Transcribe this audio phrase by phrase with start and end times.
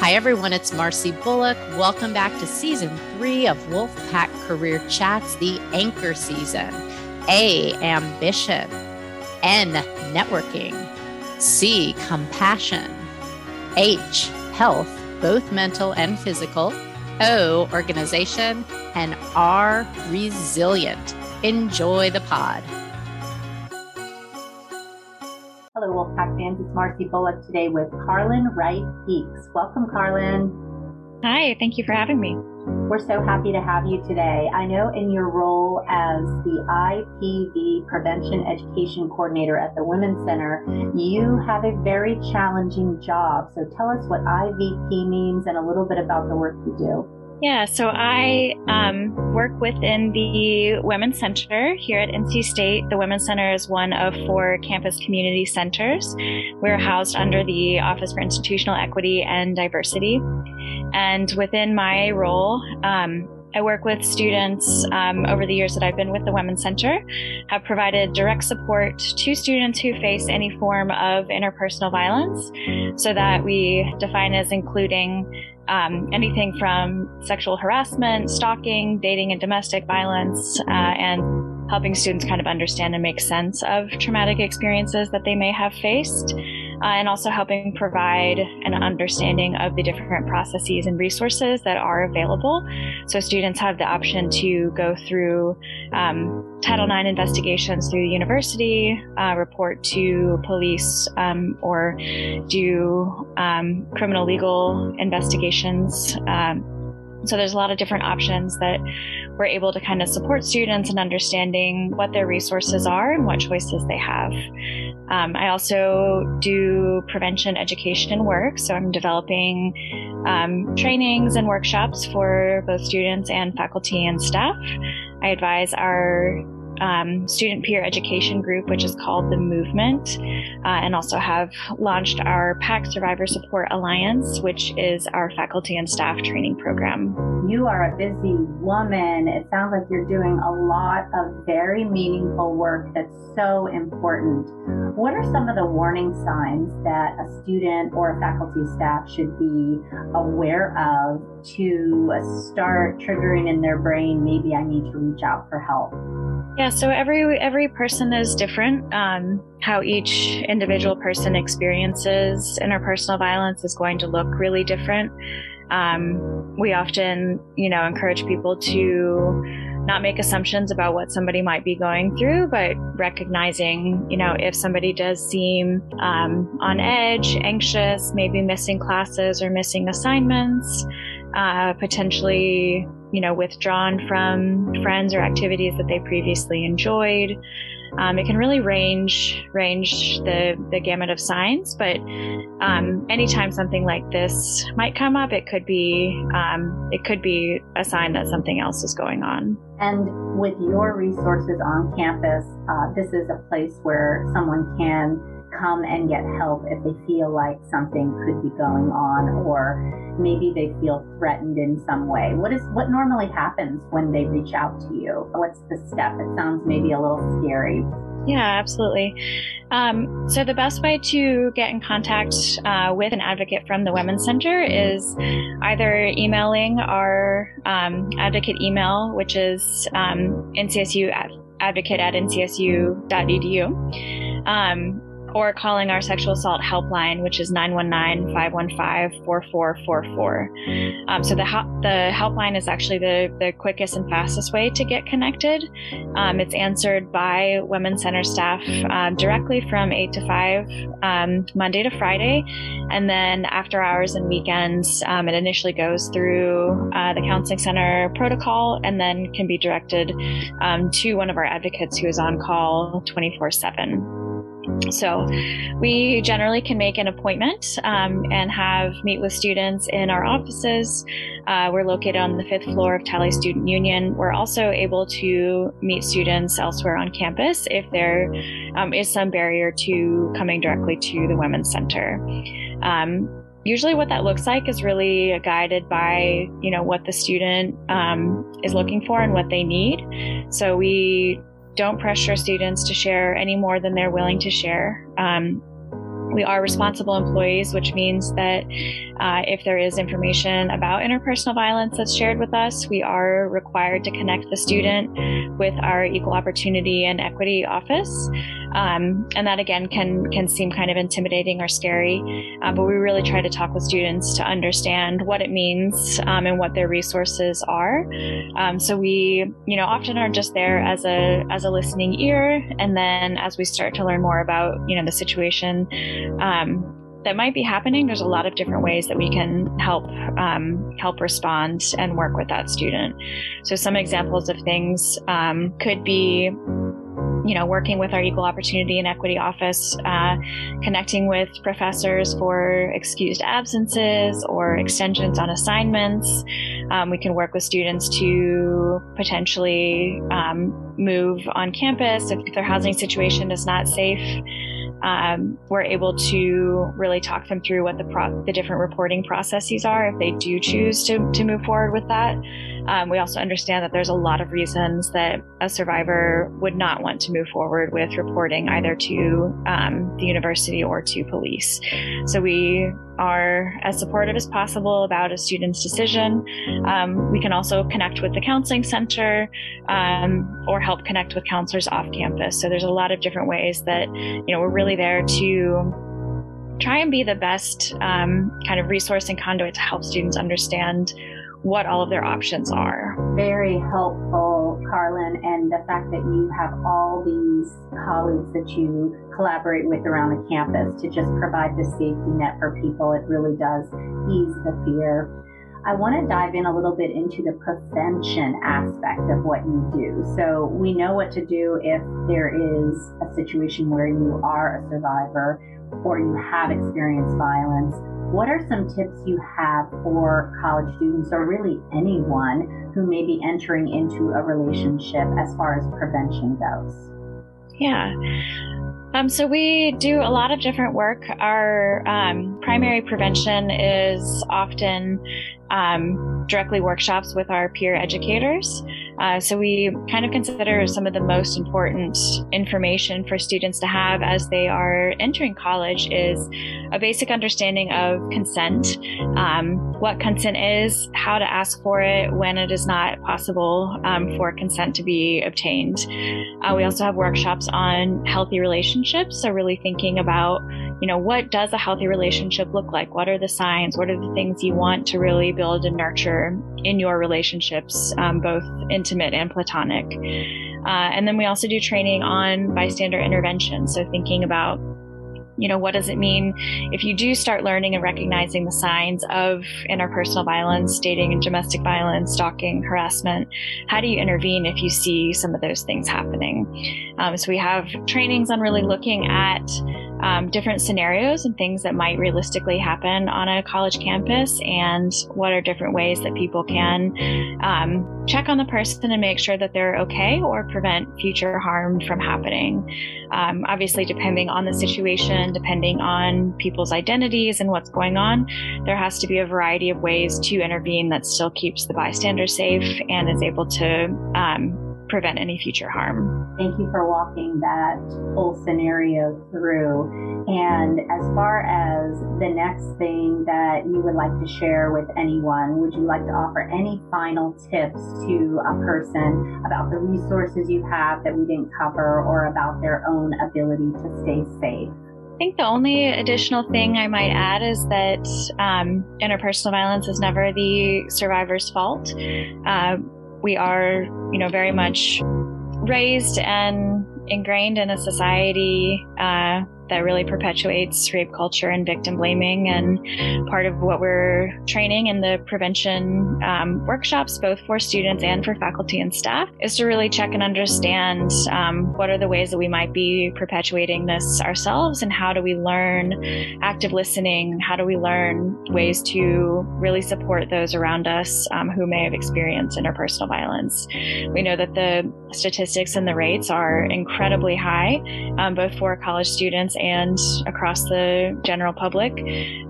[0.00, 0.52] Hi, everyone.
[0.52, 1.58] It's Marcy Bullock.
[1.76, 6.72] Welcome back to season three of Wolfpack Career Chats, the anchor season.
[7.28, 8.70] A, ambition.
[9.42, 9.72] N,
[10.14, 10.72] networking.
[11.40, 12.94] C, compassion.
[13.76, 14.88] H, health,
[15.20, 16.72] both mental and physical.
[17.20, 18.64] O, organization.
[18.94, 21.16] And R, resilient.
[21.42, 22.62] Enjoy the pod.
[26.08, 26.58] Wolfpack fans.
[26.60, 29.48] It's Marcy Bullock today with Carlin Wright Peaks.
[29.54, 30.52] Welcome, Carlin.
[31.22, 32.36] Hi, thank you for having me.
[32.88, 34.48] We're so happy to have you today.
[34.54, 40.64] I know in your role as the IPV Prevention Education Coordinator at the Women's Center,
[40.94, 43.50] you have a very challenging job.
[43.54, 47.17] So tell us what IVP means and a little bit about the work you do.
[47.40, 52.88] Yeah, so I um, work within the Women's Center here at NC State.
[52.90, 56.16] The Women's Center is one of four campus community centers.
[56.60, 60.20] We're housed under the Office for Institutional Equity and Diversity.
[60.92, 65.96] And within my role, um, I work with students um, over the years that I've
[65.96, 67.04] been with the Women's Center,
[67.48, 72.50] have provided direct support to students who face any form of interpersonal violence
[73.00, 75.24] so that we define as including
[75.68, 82.40] um, anything from sexual harassment, stalking, dating, and domestic violence, uh, and helping students kind
[82.40, 86.34] of understand and make sense of traumatic experiences that they may have faced
[86.82, 92.04] uh, and also helping provide an understanding of the different processes and resources that are
[92.04, 92.66] available.
[93.06, 95.58] So students have the option to go through
[95.92, 101.96] um, Title IX investigations through the university, uh, report to police, um, or
[102.48, 106.16] do um, criminal legal investigations.
[107.24, 108.78] So there's a lot of different options that
[109.36, 113.40] we're able to kind of support students in understanding what their resources are and what
[113.40, 114.32] choices they have.
[115.10, 119.72] Um, I also do prevention education work, so I'm developing
[120.26, 124.56] um, trainings and workshops for both students and faculty and staff.
[125.22, 126.44] I advise our
[126.80, 130.18] um, student peer education group, which is called The Movement,
[130.64, 135.88] uh, and also have launched our Pack Survivor Support Alliance, which is our faculty and
[135.88, 137.46] staff training program.
[137.48, 139.28] You are a busy woman.
[139.28, 144.48] It sounds like you're doing a lot of very meaningful work that's so important.
[144.96, 149.38] What are some of the warning signs that a student or a faculty staff should
[149.38, 149.78] be
[150.14, 151.22] aware of
[151.56, 152.12] to
[152.50, 155.92] start triggering in their brain, maybe I need to reach out for help?
[156.58, 158.92] Yeah, so every every person is different.
[158.92, 165.12] Um, how each individual person experiences interpersonal violence is going to look really different.
[165.70, 169.44] Um, we often, you know, encourage people to
[169.86, 174.52] not make assumptions about what somebody might be going through, but recognizing, you know, if
[174.56, 180.84] somebody does seem um, on edge, anxious, maybe missing classes or missing assignments,
[181.36, 187.36] uh, potentially you know, withdrawn from friends or activities that they previously enjoyed.
[187.96, 191.96] Um, it can really range range the, the gamut of signs, but
[192.60, 197.60] um, anytime something like this might come up, it could be um, it could be
[197.76, 199.56] a sign that something else is going on.
[199.80, 205.18] And with your resources on campus, uh, this is a place where someone can
[205.58, 210.52] come and get help if they feel like something could be going on or maybe
[210.54, 212.34] they feel threatened in some way.
[212.34, 215.28] What is what normally happens when they reach out to you?
[215.32, 216.14] What's the step?
[216.18, 217.84] It sounds maybe a little scary.
[218.26, 219.14] Yeah, absolutely.
[219.70, 222.34] Um, so, the best way to get in contact
[222.64, 225.16] uh, with an advocate from the Women's Center is
[225.62, 231.10] either emailing our um, advocate email, which is um, ncsu
[231.60, 233.66] advocate at ncsu.edu.
[234.46, 235.02] Um,
[235.34, 240.50] or calling our sexual assault helpline, which is 919 515 4444.
[241.08, 241.44] Um, so the,
[241.82, 245.68] the helpline is actually the, the quickest and fastest way to get connected.
[246.16, 250.68] Um, it's answered by Women's Center staff um, directly from 8 to 5,
[251.02, 252.44] um, Monday to Friday.
[252.90, 258.10] And then after hours and weekends, um, it initially goes through uh, the Counseling Center
[258.14, 260.12] protocol and then can be directed
[260.60, 264.27] um, to one of our advocates who is on call 24 7.
[264.90, 265.26] So
[265.80, 271.04] we generally can make an appointment um, and have meet with students in our offices.
[271.46, 274.14] Uh, we're located on the fifth floor of Talley Student Union.
[274.16, 278.32] We're also able to meet students elsewhere on campus if there
[278.76, 282.18] um, is some barrier to coming directly to the Women's Center.
[282.82, 283.28] Um,
[283.64, 288.50] usually what that looks like is really guided by you know what the student um,
[288.62, 290.00] is looking for and what they need
[290.50, 291.40] so we
[291.78, 295.06] don't pressure students to share any more than they're willing to share.
[295.16, 295.62] Um,
[296.34, 298.64] we are responsible employees, which means that
[299.20, 304.02] uh, if there is information about interpersonal violence that's shared with us, we are required
[304.04, 305.08] to connect the student
[305.56, 308.28] with our equal opportunity and equity office.
[308.72, 312.94] Um, and that again can can seem kind of intimidating or scary, uh, but we
[312.94, 316.88] really try to talk with students to understand what it means um, and what their
[316.88, 318.06] resources are.
[318.56, 322.62] Um, so we, you know, often are just there as a as a listening ear,
[322.78, 325.86] and then as we start to learn more about you know the situation
[326.40, 326.94] um,
[327.24, 330.04] that might be happening, there's a lot of different ways that we can help
[330.38, 333.14] um, help respond and work with that student.
[333.64, 336.50] So some examples of things um, could be
[337.48, 340.36] you know, working with our Equal Opportunity and Equity Office, uh,
[340.82, 346.44] connecting with professors for excused absences or extensions on assignments.
[346.90, 352.92] Um, we can work with students to potentially um, move on campus if their housing
[352.92, 354.44] situation is not safe
[355.02, 359.84] um, we're able to really talk them through what the pro- the different reporting processes
[359.84, 362.36] are if they do choose to to move forward with that.
[362.88, 367.02] Um, we also understand that there's a lot of reasons that a survivor would not
[367.02, 371.80] want to move forward with reporting either to um, the university or to police.
[372.26, 376.44] So we are as supportive as possible about a student's decision.
[376.86, 379.50] Um, we can also connect with the counseling center
[379.88, 382.60] um, or help connect with counselors off campus.
[382.60, 385.94] So there's a lot of different ways that you know we're really there to
[386.80, 391.12] try and be the best um, kind of resource and conduit to help students understand
[391.62, 393.16] what all of their options are.
[393.34, 397.72] Very helpful, Carlin, and the fact that you have all these
[398.06, 402.78] colleagues that you collaborate with around the campus to just provide the safety net for
[402.80, 403.86] people, it really does
[404.30, 405.26] ease the fear.
[405.86, 409.90] I want to dive in a little bit into the prevention aspect of what you
[409.94, 410.22] do.
[410.36, 414.90] So, we know what to do if there is a situation where you are a
[414.90, 415.62] survivor
[416.04, 417.94] or you have experienced violence
[418.32, 423.40] what are some tips you have for college students or really anyone who may be
[423.42, 426.94] entering into a relationship as far as prevention goes?
[427.80, 428.12] Yeah.
[429.14, 431.24] Um, so we do a lot of different work.
[431.40, 435.18] Our um, primary prevention is often
[435.70, 438.82] um, directly workshops with our peer educators.
[439.20, 442.16] Uh, so we kind of consider some of the most important
[442.52, 446.48] information for students to have as they are entering college is
[446.92, 448.96] a basic understanding of consent,
[449.36, 454.36] um, what consent is, how to ask for it when it is not possible um,
[454.36, 455.98] for consent to be obtained.
[456.62, 460.62] Uh, we also have workshops on healthy relationships, so really thinking about
[461.00, 463.14] you know, what does a healthy relationship look like?
[463.14, 463.96] What are the signs?
[463.96, 468.40] What are the things you want to really build and nurture in your relationships, um,
[468.40, 470.06] both intimate and platonic?
[470.86, 473.86] Uh, and then we also do training on bystander intervention.
[473.86, 474.80] So thinking about
[475.58, 476.54] you know, what does it mean
[476.92, 481.82] if you do start learning and recognizing the signs of interpersonal violence, dating and domestic
[481.82, 483.48] violence, stalking, harassment?
[483.88, 487.14] How do you intervene if you see some of those things happening?
[487.18, 489.68] Um, so we have trainings on really looking at
[490.20, 495.52] um, different scenarios and things that might realistically happen on a college campus, and what
[495.52, 499.72] are different ways that people can um, check on the person and make sure that
[499.72, 503.28] they're okay or prevent future harm from happening.
[503.32, 508.46] Um, obviously, depending on the situation, depending on people's identities and what's going on,
[508.84, 512.46] there has to be a variety of ways to intervene that still keeps the bystander
[512.46, 514.04] safe and is able to
[514.34, 516.37] um, prevent any future harm.
[516.58, 518.02] Thank you for walking that
[518.34, 520.10] whole scenario through.
[520.48, 525.78] And as far as the next thing that you would like to share with anyone,
[525.78, 530.84] would you like to offer any final tips to a person about the resources you
[530.90, 534.90] have that we didn't cover or about their own ability to stay safe?
[534.90, 538.26] I think the only additional thing I might add is that
[538.58, 542.12] um, interpersonal violence is never the survivor's fault.
[542.66, 542.96] Uh,
[543.40, 545.22] we are, you know, very much
[545.88, 552.68] raised and ingrained in a society uh, that really perpetuates rape culture and victim blaming.
[552.68, 558.44] And part of what we're training in the prevention um, workshops, both for students and
[558.44, 562.50] for faculty and staff, is to really check and understand um, what are the ways
[562.50, 567.58] that we might be perpetuating this ourselves and how do we learn active listening?
[567.60, 572.14] How do we learn ways to really support those around us um, who may have
[572.14, 573.86] experienced interpersonal violence?
[574.32, 578.02] We know that the statistics and the rates are incredibly high,
[578.38, 582.12] um, both for college students and across the general public.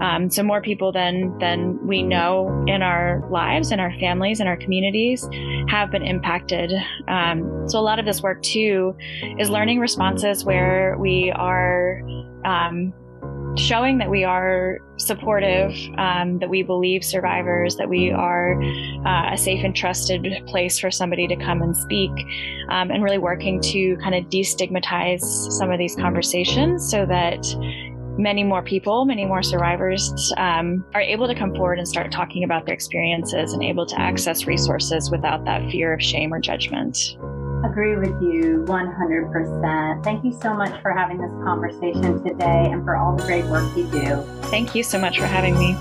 [0.00, 4.46] Um, so more people than than we know in our lives in our families in
[4.46, 5.28] our communities
[5.68, 6.72] have been impacted.
[7.08, 8.96] Um, so a lot of this work too
[9.38, 12.02] is learning responses where we are.
[13.56, 19.36] Showing that we are supportive, um, that we believe survivors, that we are uh, a
[19.38, 22.10] safe and trusted place for somebody to come and speak,
[22.68, 25.22] um, and really working to kind of destigmatize
[25.52, 27.46] some of these conversations so that
[28.18, 32.44] many more people, many more survivors um, are able to come forward and start talking
[32.44, 37.16] about their experiences and able to access resources without that fear of shame or judgment.
[37.70, 40.04] Agree with you 100%.
[40.04, 43.76] Thank you so much for having this conversation today and for all the great work
[43.76, 44.22] you do.
[44.50, 45.74] Thank you so much for having me.